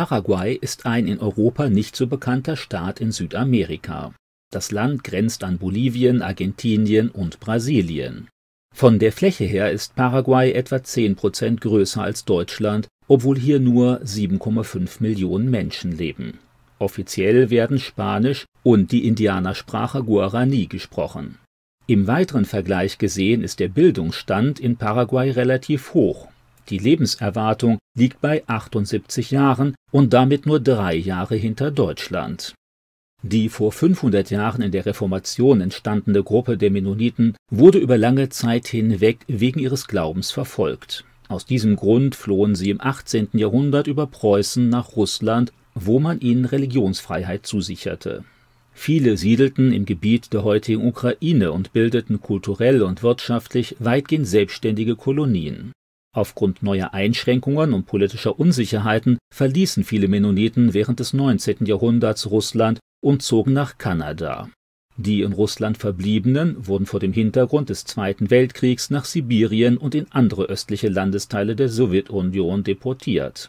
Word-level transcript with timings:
Paraguay 0.00 0.56
ist 0.58 0.86
ein 0.86 1.06
in 1.06 1.18
Europa 1.18 1.68
nicht 1.68 1.94
so 1.94 2.06
bekannter 2.06 2.56
Staat 2.56 3.02
in 3.02 3.12
Südamerika. 3.12 4.14
Das 4.50 4.72
Land 4.72 5.04
grenzt 5.04 5.44
an 5.44 5.58
Bolivien, 5.58 6.22
Argentinien 6.22 7.10
und 7.10 7.38
Brasilien. 7.38 8.28
Von 8.74 8.98
der 8.98 9.12
Fläche 9.12 9.44
her 9.44 9.70
ist 9.70 9.96
Paraguay 9.96 10.52
etwa 10.52 10.82
10 10.82 11.16
Prozent 11.16 11.60
größer 11.60 12.02
als 12.02 12.24
Deutschland, 12.24 12.88
obwohl 13.08 13.38
hier 13.38 13.60
nur 13.60 14.00
7,5 14.00 15.02
Millionen 15.02 15.50
Menschen 15.50 15.92
leben. 15.92 16.38
Offiziell 16.78 17.50
werden 17.50 17.78
Spanisch 17.78 18.46
und 18.62 18.92
die 18.92 19.06
Indianersprache 19.06 20.02
Guarani 20.02 20.64
gesprochen. 20.64 21.36
Im 21.86 22.06
weiteren 22.06 22.46
Vergleich 22.46 22.96
gesehen 22.96 23.44
ist 23.44 23.60
der 23.60 23.68
Bildungsstand 23.68 24.60
in 24.60 24.78
Paraguay 24.78 25.30
relativ 25.30 25.92
hoch. 25.92 26.29
Die 26.68 26.78
Lebenserwartung 26.78 27.78
liegt 27.96 28.20
bei 28.20 28.42
78 28.46 29.30
Jahren 29.30 29.74
und 29.90 30.12
damit 30.12 30.46
nur 30.46 30.60
drei 30.60 30.94
Jahre 30.94 31.36
hinter 31.36 31.70
Deutschland. 31.70 32.54
Die 33.22 33.48
vor 33.48 33.72
500 33.72 34.30
Jahren 34.30 34.62
in 34.62 34.72
der 34.72 34.86
Reformation 34.86 35.60
entstandene 35.60 36.22
Gruppe 36.22 36.56
der 36.56 36.70
Mennoniten 36.70 37.36
wurde 37.50 37.78
über 37.78 37.98
lange 37.98 38.30
Zeit 38.30 38.66
hinweg 38.66 39.18
wegen 39.26 39.60
ihres 39.60 39.88
Glaubens 39.88 40.30
verfolgt. 40.30 41.04
Aus 41.28 41.44
diesem 41.44 41.76
Grund 41.76 42.16
flohen 42.16 42.54
sie 42.54 42.70
im 42.70 42.80
18. 42.80 43.28
Jahrhundert 43.34 43.86
über 43.86 44.06
Preußen 44.06 44.68
nach 44.68 44.96
Russland, 44.96 45.52
wo 45.74 46.00
man 46.00 46.20
ihnen 46.20 46.44
Religionsfreiheit 46.44 47.46
zusicherte. 47.46 48.24
Viele 48.72 49.16
siedelten 49.16 49.72
im 49.72 49.84
Gebiet 49.84 50.32
der 50.32 50.42
heutigen 50.42 50.86
Ukraine 50.86 51.52
und 51.52 51.72
bildeten 51.72 52.20
kulturell 52.20 52.82
und 52.82 53.02
wirtschaftlich 53.02 53.76
weitgehend 53.78 54.26
selbstständige 54.26 54.96
Kolonien. 54.96 55.72
Aufgrund 56.12 56.62
neuer 56.62 56.92
Einschränkungen 56.92 57.72
und 57.72 57.86
politischer 57.86 58.38
Unsicherheiten 58.38 59.18
verließen 59.32 59.84
viele 59.84 60.08
Mennoniten 60.08 60.74
während 60.74 60.98
des 60.98 61.12
19. 61.12 61.66
Jahrhunderts 61.66 62.30
Russland 62.30 62.80
und 63.00 63.22
zogen 63.22 63.52
nach 63.52 63.78
Kanada. 63.78 64.50
Die 64.96 65.22
in 65.22 65.32
Russland 65.32 65.78
Verbliebenen 65.78 66.66
wurden 66.66 66.84
vor 66.84 67.00
dem 67.00 67.12
Hintergrund 67.12 67.70
des 67.70 67.84
Zweiten 67.84 68.28
Weltkriegs 68.28 68.90
nach 68.90 69.04
Sibirien 69.04 69.78
und 69.78 69.94
in 69.94 70.10
andere 70.10 70.44
östliche 70.44 70.88
Landesteile 70.88 71.54
der 71.54 71.68
Sowjetunion 71.68 72.64
deportiert. 72.64 73.48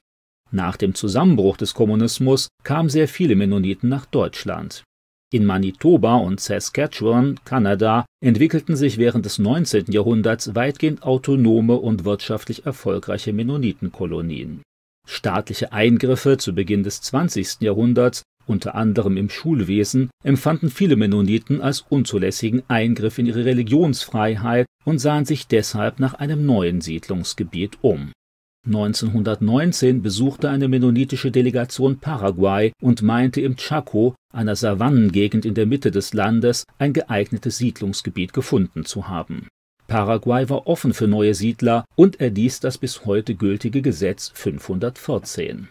Nach 0.52 0.78
dem 0.78 0.94
Zusammenbruch 0.94 1.58
des 1.58 1.74
Kommunismus 1.74 2.48
kamen 2.64 2.90
sehr 2.90 3.08
viele 3.08 3.36
Mennoniten 3.36 3.90
nach 3.90 4.06
Deutschland. 4.06 4.84
In 5.34 5.46
Manitoba 5.46 6.16
und 6.18 6.42
Saskatchewan, 6.42 7.40
Kanada, 7.46 8.06
entwickelten 8.22 8.76
sich 8.76 8.98
während 8.98 9.26
des 9.26 9.40
19. 9.40 9.86
Jahrhunderts 9.90 10.56
weitgehend 10.56 11.04
autonome 11.04 11.78
und 11.78 12.04
wirtschaftlich 12.04 12.66
erfolgreiche 12.66 13.32
Mennonitenkolonien. 13.32 14.62
Staatliche 15.08 15.72
Eingriffe 15.72 16.38
zu 16.38 16.54
Beginn 16.54 16.84
des 16.84 17.00
20. 17.02 17.62
Jahrhunderts, 17.62 18.24
unter 18.46 18.76
anderem 18.76 19.16
im 19.16 19.30
Schulwesen, 19.30 20.10
empfanden 20.22 20.70
viele 20.70 20.98
Mennoniten 20.98 21.62
als 21.62 21.86
unzulässigen 21.88 22.64
Eingriff 22.68 23.18
in 23.18 23.26
ihre 23.26 23.46
Religionsfreiheit 23.46 24.66
und 24.84 25.00
sahen 25.00 25.24
sich 25.24 25.48
deshalb 25.48 26.02
nach 26.02 26.16
einem 26.16 26.46
neuen 26.46 26.82
Siedlungsgebiet 26.82 27.78
um 27.82 28.12
1919 28.68 30.04
besuchte 30.04 30.50
eine 30.50 30.68
mennonitische 30.68 31.32
Delegation 31.32 31.98
Paraguay 31.98 32.72
und 32.80 33.02
meinte 33.02 33.42
im 33.42 33.56
Chaco, 33.56 34.14
einer 34.32 34.56
Savannengegend 34.56 35.46
in 35.46 35.56
der 35.56 35.66
Mitte 35.66 35.90
des 35.90 36.14
Landes, 36.14 36.66
ein 36.78 36.94
geeignetes 36.94 37.58
Siedlungsgebiet 37.58 38.34
gefunden 38.34 38.86
zu 38.86 39.08
haben. 39.08 39.48
Paraguay 39.88 40.48
war 40.48 40.68
offen 40.68 40.94
für 40.94 41.08
neue 41.08 41.34
Siedler 41.34 41.86
und 41.96 42.22
erließ 42.22 42.60
das 42.60 42.78
bis 42.78 43.06
heute 43.06 43.34
gültige 43.36 43.82
Gesetz 43.82 44.32
514. 44.36 45.68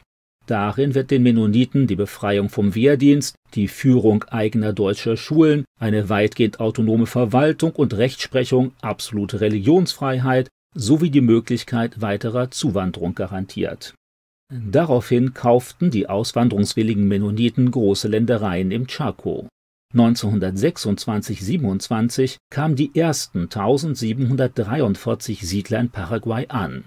Darin 0.47 0.97
wird 0.97 1.13
den 1.13 1.23
Mennoniten 1.23 1.87
die 1.87 1.97
Befreiung 1.97 2.49
vom 2.49 2.75
Wehrdienst, 2.75 3.37
die 3.55 3.69
Führung 3.69 4.25
eigener 4.25 4.73
deutscher 4.73 5.17
Schulen, 5.17 5.65
eine 5.79 6.09
weitgehend 6.09 6.59
autonome 6.59 7.07
Verwaltung 7.07 7.71
und 7.71 7.95
Rechtsprechung, 7.95 8.73
absolute 8.83 9.41
Religionsfreiheit 9.41 10.49
sowie 10.75 11.11
die 11.11 11.21
Möglichkeit 11.21 12.01
weiterer 12.01 12.51
Zuwanderung 12.51 13.15
garantiert. 13.15 13.95
Daraufhin 14.53 15.35
kauften 15.35 15.91
die 15.91 16.09
auswanderungswilligen 16.09 17.07
Mennoniten 17.07 17.71
große 17.71 18.09
Ländereien 18.09 18.71
im 18.71 18.87
Chaco. 18.87 19.47
1926/27 19.95 22.39
kamen 22.51 22.77
die 22.77 22.95
ersten 22.95 23.49
1743 23.49 25.47
Siedler 25.47 25.81
in 25.81 25.91
Paraguay 25.91 26.47
an 26.49 26.85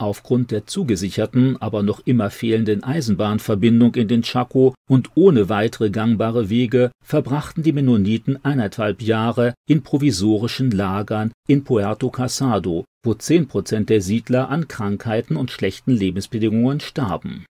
Aufgrund 0.00 0.52
der 0.52 0.64
zugesicherten, 0.64 1.60
aber 1.60 1.82
noch 1.82 2.06
immer 2.06 2.30
fehlenden 2.30 2.84
Eisenbahnverbindung 2.84 3.96
in 3.96 4.06
den 4.06 4.22
Chaco 4.22 4.74
und 4.88 5.10
ohne 5.16 5.48
weitere 5.48 5.90
gangbare 5.90 6.48
Wege 6.48 6.92
verbrachten 7.04 7.64
die 7.64 7.72
Mennoniten 7.72 8.42
eineinhalb 8.44 9.02
Jahre 9.02 9.54
in 9.68 9.82
provisorischen 9.82 10.70
Lagern 10.70 11.32
in 11.48 11.64
Puerto 11.64 12.10
Casado, 12.10 12.84
wo 13.04 13.14
zehn 13.14 13.48
Prozent 13.48 13.90
der 13.90 14.00
Siedler 14.00 14.50
an 14.50 14.68
Krankheiten 14.68 15.36
und 15.36 15.50
schlechten 15.50 15.90
Lebensbedingungen 15.90 16.78
starben. 16.78 17.44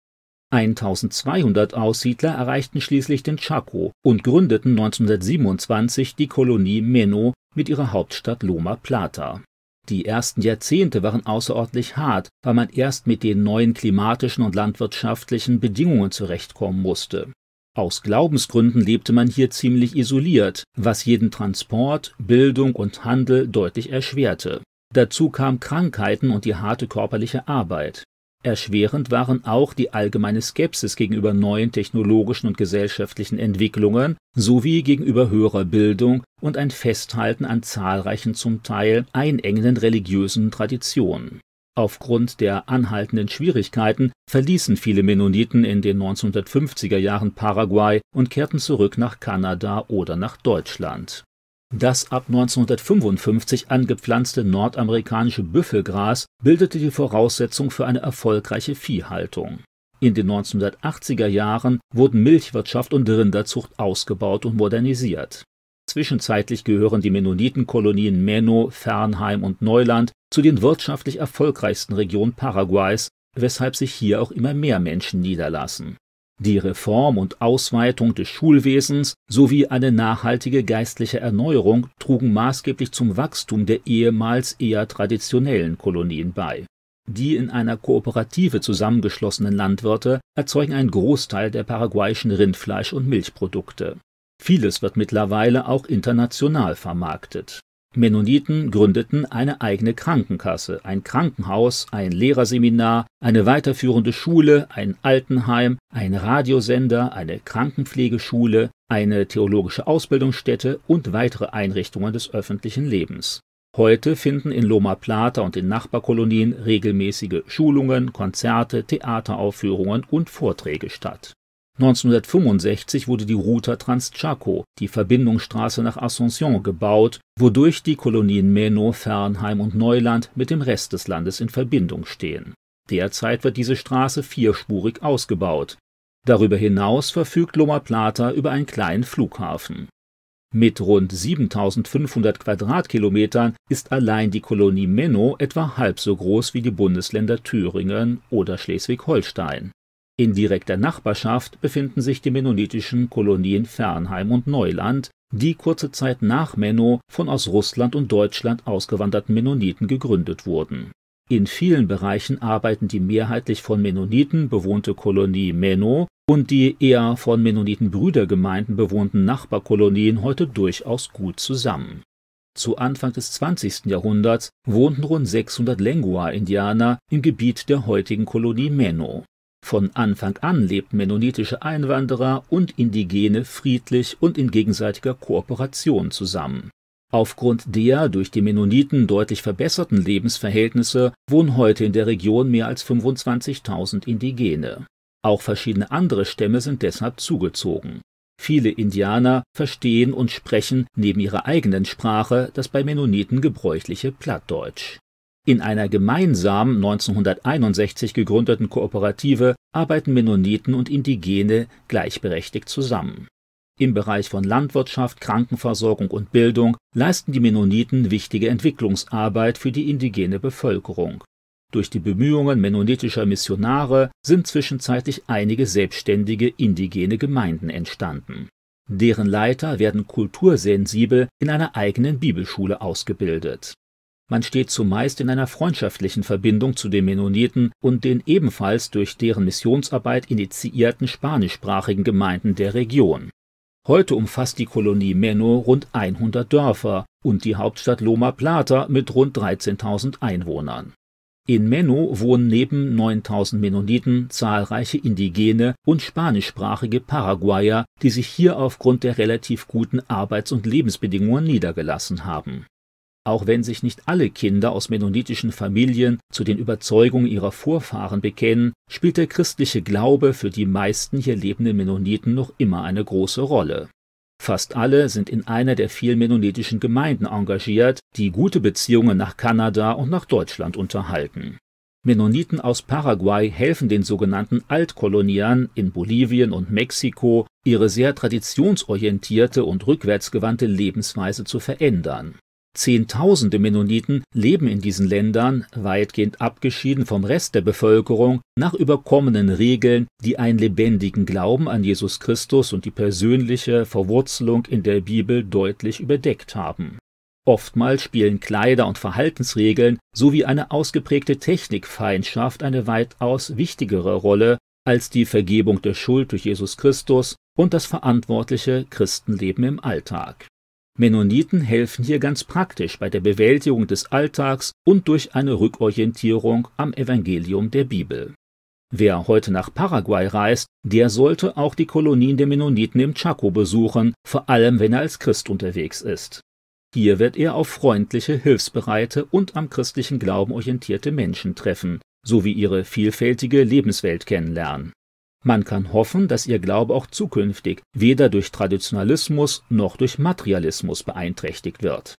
1200 0.50 1.74
Aussiedler 1.74 2.32
erreichten 2.32 2.80
schließlich 2.80 3.24
den 3.24 3.36
Chaco 3.36 3.92
und 4.06 4.24
gründeten 4.24 4.72
1927 4.72 6.16
die 6.16 6.28
Kolonie 6.28 6.82
Meno 6.82 7.34
mit 7.54 7.68
ihrer 7.68 7.92
Hauptstadt 7.92 8.44
Loma 8.44 8.78
Plata 8.78 9.42
die 9.90 10.06
ersten 10.06 10.42
Jahrzehnte 10.42 11.04
waren 11.04 11.26
außerordentlich 11.26 11.98
hart, 11.98 12.30
weil 12.44 12.54
man 12.54 12.70
erst 12.70 13.08
mit 13.08 13.24
den 13.24 13.44
neuen 13.44 13.74
klimatischen 13.74 14.44
und 14.44 14.56
landwirtschaftlichen 14.56 15.60
Bedingungen 15.60 16.12
zurechtkommen 16.12 16.82
musste. 16.82 17.32
Aus 17.76 18.02
Glaubensgründen 18.02 18.82
lebte 18.82 19.14
man 19.14 19.28
hier 19.28 19.52
ziemlich 19.52 19.96
isoliert, 19.96 20.64
was 20.76 21.06
jeden 21.06 21.30
Transport, 21.30 22.16
Bildung 22.18 22.74
und 22.74 23.06
Handel 23.06 23.48
deutlich 23.48 23.92
erschwerte. 23.92 24.62
Dazu 24.94 25.30
kam 25.30 25.60
Krankheiten 25.60 26.32
und 26.32 26.46
die 26.46 26.56
harte 26.56 26.88
körperliche 26.88 27.48
Arbeit. 27.48 28.04
Erschwerend 28.48 29.12
waren 29.12 29.44
auch 29.44 29.74
die 29.74 29.94
allgemeine 29.94 30.42
Skepsis 30.42 30.96
gegenüber 30.96 31.34
neuen 31.34 31.74
technologischen 31.74 32.48
und 32.48 32.58
gesellschaftlichen 32.58 33.40
Entwicklungen 33.40 34.16
sowie 34.36 34.84
gegenüber 34.84 35.30
höherer 35.30 35.66
Bildung 35.66 36.24
und 36.42 36.56
ein 36.56 36.72
Festhalten 36.72 37.44
an 37.44 37.62
zahlreichen 37.62 38.36
zum 38.36 38.64
Teil 38.64 39.06
einengenden 39.12 39.76
religiösen 39.76 40.50
Traditionen. 40.50 41.42
Aufgrund 41.76 42.40
der 42.40 42.70
anhaltenden 42.70 43.28
Schwierigkeiten 43.28 44.14
verließen 44.30 44.78
viele 44.78 45.04
Mennoniten 45.04 45.66
in 45.66 45.82
den 45.82 46.02
1950er 46.02 46.98
Jahren 46.98 47.34
Paraguay 47.34 48.00
und 48.16 48.30
kehrten 48.30 48.60
zurück 48.60 48.98
nach 48.98 49.20
Kanada 49.20 49.84
oder 49.90 50.16
nach 50.16 50.38
Deutschland 50.38 51.26
das 51.74 52.12
ab 52.12 52.26
1955 52.28 53.70
angepflanzte 53.70 54.44
nordamerikanische 54.44 55.44
Büffelgras 55.44 56.26
bildete 56.42 56.80
die 56.80 56.92
Voraussetzung 56.92 57.72
für 57.72 57.86
eine 57.86 58.00
erfolgreiche 58.00 58.74
Viehhaltung. 58.74 59.60
In 60.00 60.14
den 60.14 60.30
1980er 60.30 61.28
Jahren 61.28 61.80
wurden 61.94 62.24
Milchwirtschaft 62.24 62.94
und 62.94 63.10
Rinderzucht 63.10 63.78
ausgebaut 63.78 64.46
und 64.46 64.56
modernisiert. 64.56 65.44
Zwischenzeitlich 65.90 66.64
gehören 66.64 67.02
die 67.02 67.10
Mennonitenkolonien 67.10 68.24
Menno, 68.24 68.70
Fernheim 68.70 69.44
und 69.44 69.62
Neuland 69.62 70.12
zu 70.32 70.42
den 70.42 70.62
wirtschaftlich 70.62 71.20
erfolgreichsten 71.20 71.94
Regionen 71.94 72.34
Paraguays, 72.34 73.10
weshalb 73.36 73.76
sich 73.76 73.94
hier 73.94 74.22
auch 74.22 74.32
immer 74.32 74.54
mehr 74.54 74.80
Menschen 74.80 75.22
niederlassen 75.22 75.98
die 76.40 76.58
Reform 76.58 77.18
und 77.18 77.42
Ausweitung 77.42 78.14
des 78.14 78.28
Schulwesens 78.28 79.16
sowie 79.28 79.68
eine 79.68 79.92
nachhaltige 79.92 80.64
geistliche 80.64 81.20
Erneuerung 81.20 81.88
trugen 82.00 82.34
maßgeblich 82.34 82.92
zum 82.92 83.18
Wachstum 83.18 83.66
der 83.66 83.86
ehemals 83.86 84.54
eher 84.54 84.88
traditionellen 84.88 85.78
Kolonien 85.78 86.34
bei. 86.34 86.66
Die 87.10 87.36
in 87.36 87.50
einer 87.50 87.78
Kooperative 87.78 88.62
zusammengeschlossenen 88.62 89.54
Landwirte 89.54 90.20
erzeugen 90.36 90.74
einen 90.74 90.92
Großteil 90.92 91.52
der 91.52 91.64
paraguayischen 91.64 92.32
Rindfleisch- 92.32 92.94
und 92.94 93.08
Milchprodukte. 93.08 93.98
Vieles 94.44 94.82
wird 94.82 94.98
mittlerweile 94.98 95.68
auch 95.68 95.86
international 95.86 96.76
vermarktet 96.76 97.62
Mennoniten 97.98 98.72
gründeten 98.72 99.26
eine 99.26 99.62
eigene 99.62 99.94
Krankenkasse, 99.94 100.82
ein 100.84 101.04
Krankenhaus, 101.04 101.88
ein 101.92 102.12
Lehrerseminar, 102.12 103.08
eine 103.20 103.46
weiterführende 103.46 104.14
Schule, 104.14 104.68
ein 104.70 104.96
Altenheim, 105.02 105.78
ein 105.94 106.14
Radiosender, 106.14 107.14
eine 107.14 107.40
Krankenpflegeschule, 107.40 108.70
eine 108.88 109.28
theologische 109.28 109.88
Ausbildungsstätte 109.88 110.80
und 110.88 111.12
weitere 111.12 111.48
Einrichtungen 111.48 112.14
des 112.14 112.34
öffentlichen 112.34 112.86
Lebens. 112.86 113.42
Heute 113.76 114.16
finden 114.16 114.52
in 114.52 114.64
Loma 114.64 114.96
Plata 114.96 115.42
und 115.42 115.58
in 115.58 115.68
Nachbarkolonien 115.68 116.54
regelmäßige 116.54 117.44
Schulungen, 117.48 118.14
Konzerte, 118.14 118.84
Theateraufführungen 118.84 120.06
und 120.10 120.30
Vorträge 120.30 120.90
statt 120.90 121.37
1965 121.80 123.08
wurde 123.08 123.28
die 123.28 123.34
Ruta 123.34 123.76
Transchaco, 123.76 124.64
die 124.80 124.88
Verbindungsstraße 124.88 125.84
nach 125.84 125.98
Asunción, 125.98 126.64
gebaut, 126.64 127.20
wodurch 127.40 127.84
die 127.84 127.96
Kolonien 127.96 128.52
Meno, 128.52 128.94
Fernheim 128.94 129.62
und 129.62 129.76
Neuland 129.76 130.32
mit 130.34 130.50
dem 130.50 130.64
Rest 130.64 130.94
des 130.94 131.08
Landes 131.08 131.40
in 131.40 131.50
Verbindung 131.50 132.06
stehen. 132.06 132.56
Derzeit 132.90 133.44
wird 133.44 133.58
diese 133.58 133.76
Straße 133.76 134.24
vierspurig 134.24 135.04
ausgebaut. 135.04 135.78
Darüber 136.26 136.58
hinaus 136.58 137.12
verfügt 137.12 137.56
Loma 137.56 137.80
Plata 137.80 138.32
über 138.32 138.52
einen 138.52 138.66
kleinen 138.66 139.04
Flughafen. 139.04 139.88
Mit 140.54 140.82
rund 140.82 141.12
7500 141.12 142.40
Quadratkilometern 142.40 143.56
ist 143.70 143.92
allein 143.92 144.32
die 144.32 144.40
Kolonie 144.40 144.88
Menno 144.88 145.36
etwa 145.38 145.78
halb 145.78 146.00
so 146.00 146.16
groß 146.16 146.54
wie 146.54 146.62
die 146.62 146.72
Bundesländer 146.72 147.44
Thüringen 147.44 148.22
oder 148.30 148.58
Schleswig-Holstein. 148.58 149.72
In 150.20 150.34
direkter 150.34 150.78
Nachbarschaft 150.78 151.62
befinden 151.62 152.02
sich 152.02 152.22
die 152.22 152.32
mennonitischen 152.32 153.08
Kolonien 153.08 153.66
Fernheim 153.66 154.32
und 154.32 154.48
Neuland, 154.48 155.12
die 155.32 155.54
kurze 155.54 155.92
Zeit 155.92 156.24
nach 156.24 156.58
Menno 156.58 157.02
von 157.12 157.30
aus 157.30 157.48
Russland 157.48 157.96
und 157.96 158.12
Deutschland 158.12 158.66
ausgewanderten 158.66 159.36
Mennoniten 159.36 159.88
gegründet 159.88 160.48
wurden. 160.48 160.92
In 161.30 161.46
vielen 161.46 161.88
Bereichen 161.88 162.42
arbeiten 162.42 162.88
die 162.88 163.00
mehrheitlich 163.00 163.62
von 163.62 163.80
Mennoniten 163.80 164.50
bewohnte 164.50 164.96
Kolonie 164.96 165.54
Menno 165.54 166.08
und 166.28 166.50
die 166.50 166.78
eher 166.80 167.16
von 167.16 167.44
Mennoniten-Brüdergemeinden 167.44 168.76
bewohnten 168.76 169.24
Nachbarkolonien 169.24 170.24
heute 170.24 170.48
durchaus 170.48 171.12
gut 171.14 171.40
zusammen. 171.40 172.02
Zu 172.56 172.78
Anfang 172.78 173.14
des 173.14 173.34
20. 173.34 173.86
Jahrhunderts 173.86 174.50
wohnten 174.66 175.04
rund 175.04 175.28
600 175.28 175.80
Lengua-Indianer 175.80 176.98
im 177.12 177.22
Gebiet 177.22 177.70
der 177.70 177.86
heutigen 177.86 178.26
Kolonie 178.26 178.72
Menno. 178.72 179.24
Von 179.68 179.92
Anfang 179.96 180.38
an 180.38 180.66
lebten 180.66 180.96
mennonitische 180.96 181.62
Einwanderer 181.62 182.46
und 182.48 182.80
Indigene 182.80 183.44
friedlich 183.44 184.16
und 184.22 184.38
in 184.38 184.50
gegenseitiger 184.50 185.14
Kooperation 185.14 186.10
zusammen. 186.10 186.70
Aufgrund 187.12 187.76
der 187.76 188.08
durch 188.08 188.32
die 188.32 188.42
Mennoniten 188.42 189.08
deutlich 189.08 189.42
verbesserten 189.42 190.02
Lebensverhältnisse 190.02 191.12
wohnen 191.30 191.58
heute 191.58 191.84
in 191.84 191.92
der 191.92 192.08
Region 192.08 192.50
mehr 192.50 192.68
als 192.68 192.86
25.000 192.86 194.08
Indigene. 194.08 194.88
Auch 195.22 195.42
verschiedene 195.42 195.92
andere 195.92 196.24
Stämme 196.24 196.62
sind 196.62 196.82
deshalb 196.82 197.20
zugezogen. 197.20 198.00
Viele 198.42 198.70
Indianer 198.70 199.44
verstehen 199.54 200.14
und 200.14 200.32
sprechen 200.32 200.88
neben 200.96 201.20
ihrer 201.20 201.46
eigenen 201.46 201.84
Sprache 201.84 202.52
das 202.54 202.70
bei 202.70 202.86
Mennoniten 202.86 203.42
gebräuchliche 203.42 204.14
Plattdeutsch. 204.14 205.00
In 205.48 205.62
einer 205.62 205.88
gemeinsam 205.88 206.76
1961 206.76 208.14
gegründeten 208.14 208.70
Kooperative 208.70 209.56
arbeiten 209.74 210.14
Mennoniten 210.14 210.74
und 210.74 210.90
Indigene 210.90 211.68
gleichberechtigt 211.88 212.68
zusammen. 212.68 213.30
Im 213.80 213.94
Bereich 213.94 214.28
von 214.28 214.44
Landwirtschaft, 214.44 215.22
Krankenversorgung 215.22 216.12
und 216.12 216.34
Bildung 216.34 216.76
leisten 216.94 217.32
die 217.32 217.40
Mennoniten 217.40 218.12
wichtige 218.12 218.50
Entwicklungsarbeit 218.50 219.58
für 219.58 219.72
die 219.72 219.90
indigene 219.90 220.38
Bevölkerung. 220.38 221.24
Durch 221.72 221.90
die 221.90 222.00
Bemühungen 222.00 222.60
mennonitischer 222.60 223.26
Missionare 223.26 224.12
sind 224.26 224.48
zwischenzeitlich 224.48 225.24
einige 225.28 225.66
selbstständige 225.66 226.50
indigene 226.50 227.18
Gemeinden 227.18 227.70
entstanden. 227.70 228.50
Deren 228.90 229.28
Leiter 229.28 229.80
werden 229.80 230.08
kultursensibel 230.08 231.30
in 231.40 231.50
einer 231.50 231.78
eigenen 231.78 232.20
Bibelschule 232.20 232.82
ausgebildet 232.82 233.76
man 234.30 234.44
steht 234.44 234.70
zumeist 234.70 235.22
in 235.22 235.30
einer 235.30 235.48
freundschaftlichen 235.48 236.24
Verbindung 236.24 236.76
zu 236.76 236.90
den 236.90 237.06
Mennoniten 237.06 237.72
und 237.82 238.04
den 238.04 238.22
ebenfalls 238.26 238.92
durch 238.92 239.16
deren 239.16 239.46
Missionsarbeit 239.46 240.30
initiierten 240.30 241.08
spanischsprachigen 241.08 242.04
Gemeinden 242.04 242.56
der 242.56 242.74
Region. 242.74 243.30
Heute 243.88 244.16
umfasst 244.16 244.60
die 244.60 244.66
Kolonie 244.66 245.14
Menno 245.14 245.60
rund 245.60 245.88
100 245.94 246.52
Dörfer 246.52 247.06
und 247.24 247.46
die 247.46 247.56
Hauptstadt 247.56 248.02
Loma 248.02 248.34
Plata 248.34 248.88
mit 248.90 249.16
rund 249.16 249.38
13.000 249.38 250.22
Einwohnern. 250.22 250.94
In 251.48 251.70
Menno 251.70 252.20
wohnen 252.20 252.48
neben 252.48 252.96
9000 252.96 253.62
Mennoniten 253.62 254.30
zahlreiche 254.30 254.98
indigene 254.98 255.76
und 255.86 256.02
spanischsprachige 256.02 257.00
Paraguayer, 257.00 257.86
die 258.02 258.10
sich 258.10 258.28
hier 258.28 258.58
aufgrund 258.58 259.06
der 259.06 259.18
relativ 259.18 259.70
guten 259.70 260.02
Arbeits- 260.10 260.52
und 260.52 260.66
Lebensbedingungen 260.66 261.46
niedergelassen 261.46 262.26
haben 262.26 262.66
auch 263.28 263.46
wenn 263.46 263.64
sich 263.64 263.84
nicht 263.84 264.04
alle 264.06 264.30
Kinder 264.30 264.72
aus 264.72 264.90
mennonitischen 264.90 265.52
Familien 265.52 266.20
zu 266.32 266.44
den 266.44 266.58
Überzeugungen 266.58 267.28
ihrer 267.28 267.52
Vorfahren 267.52 268.22
bekennen, 268.22 268.74
spielt 268.90 269.18
der 269.18 269.28
christliche 269.28 269.82
Glaube 269.82 270.34
für 270.34 270.50
die 270.50 270.66
meisten 270.66 271.18
hier 271.18 271.36
lebenden 271.36 271.76
Mennoniten 271.76 272.34
noch 272.34 272.54
immer 272.58 272.84
eine 272.84 273.04
große 273.04 273.42
Rolle. 273.42 273.90
Fast 274.42 274.78
alle 274.78 275.10
sind 275.10 275.30
in 275.30 275.46
einer 275.46 275.76
der 275.76 275.90
vielen 275.90 276.20
mennonitischen 276.20 276.80
Gemeinden 276.80 277.26
engagiert, 277.26 278.00
die 278.16 278.32
gute 278.32 278.62
Beziehungen 278.62 279.18
nach 279.18 279.36
Kanada 279.36 279.92
und 279.92 280.10
nach 280.10 280.26
Deutschland 280.26 280.78
unterhalten. 280.78 281.58
Mennoniten 282.06 282.62
aus 282.62 282.82
Paraguay 282.82 283.52
helfen 283.52 283.90
den 283.90 284.04
sogenannten 284.04 284.64
Altkoloniern 284.70 285.70
in 285.76 285.92
Bolivien 285.92 286.54
und 286.54 286.72
Mexiko, 286.72 287.46
ihre 287.66 287.90
sehr 287.90 288.16
traditionsorientierte 288.16 289.66
und 289.66 289.86
rückwärtsgewandte 289.86 290.68
Lebensweise 290.68 291.44
zu 291.44 291.60
verändern. 291.60 292.36
Zehntausende 292.78 293.58
Mennoniten 293.58 294.24
leben 294.34 294.68
in 294.68 294.82
diesen 294.82 295.08
Ländern, 295.08 295.66
weitgehend 295.76 296.42
abgeschieden 296.42 297.08
vom 297.08 297.26
Rest 297.26 297.56
der 297.56 297.62
Bevölkerung, 297.62 298.42
nach 298.56 298.76
überkommenen 298.76 299.50
Regeln, 299.50 300.08
die 300.24 300.38
einen 300.38 300.60
lebendigen 300.60 301.26
Glauben 301.26 301.68
an 301.68 301.84
Jesus 301.84 302.20
Christus 302.20 302.74
und 302.74 302.86
die 302.86 302.92
persönliche 302.92 303.86
Verwurzelung 303.86 304.66
in 304.68 304.84
der 304.84 305.02
Bibel 305.02 305.44
deutlich 305.44 306.00
überdeckt 306.00 306.56
haben. 306.56 307.00
Oftmals 307.48 308.04
spielen 308.04 308.40
Kleider 308.40 308.88
und 308.88 308.98
Verhaltensregeln 308.98 309.98
sowie 310.16 310.46
eine 310.46 310.70
ausgeprägte 310.70 311.38
Technikfeindschaft 311.38 312.62
eine 312.62 312.86
weitaus 312.86 313.58
wichtigere 313.58 314.14
Rolle 314.14 314.60
als 314.86 315.10
die 315.10 315.26
Vergebung 315.26 315.82
der 315.82 315.96
Schuld 315.96 316.32
durch 316.32 316.46
Jesus 316.46 316.78
Christus 316.78 317.36
und 317.58 317.74
das 317.74 317.86
verantwortliche 317.86 318.86
Christenleben 318.90 319.64
im 319.64 319.84
Alltag. 319.84 320.48
Mennoniten 321.00 321.62
helfen 321.62 322.04
hier 322.04 322.18
ganz 322.18 322.44
praktisch 322.44 322.98
bei 322.98 323.10
der 323.10 323.20
Bewältigung 323.20 323.86
des 323.86 324.12
Alltags 324.12 324.72
und 324.84 325.08
durch 325.08 325.36
eine 325.36 325.54
Rückorientierung 325.54 326.68
am 326.76 326.92
Evangelium 326.94 327.70
der 327.70 327.84
Bibel. 327.84 328.34
Wer 328.92 329.28
heute 329.28 329.52
nach 329.52 329.72
Paraguay 329.72 330.26
reist, 330.26 330.66
der 330.84 331.10
sollte 331.10 331.56
auch 331.56 331.76
die 331.76 331.86
Kolonien 331.86 332.38
der 332.38 332.48
Mennoniten 332.48 333.00
im 333.00 333.14
Chaco 333.14 333.52
besuchen, 333.52 334.16
vor 334.26 334.50
allem 334.50 334.80
wenn 334.80 334.94
er 334.94 335.02
als 335.02 335.20
Christ 335.20 335.50
unterwegs 335.50 336.02
ist. 336.02 336.42
Hier 336.96 337.20
wird 337.20 337.38
er 337.38 337.54
auf 337.54 337.68
freundliche, 337.68 338.36
hilfsbereite 338.36 339.26
und 339.26 339.56
am 339.56 339.70
christlichen 339.70 340.18
Glauben 340.18 340.54
orientierte 340.54 341.12
Menschen 341.12 341.54
treffen, 341.54 342.00
sowie 342.26 342.54
ihre 342.54 342.86
vielfältige 342.86 343.64
Lebenswelt 343.64 344.26
kennenlernen. 344.26 344.94
Man 345.44 345.64
kann 345.64 345.94
hoffen, 345.94 346.28
dass 346.28 346.48
ihr 346.48 346.60
Glaube 346.60 346.94
auch 346.94 347.08
zukünftig 347.08 347.82
weder 347.94 348.30
durch 348.30 348.52
Traditionalismus 348.52 349.64
noch 349.70 349.98
durch 349.98 350.18
Materialismus 350.20 351.04
beeinträchtigt 351.04 351.84
wird 351.84 352.16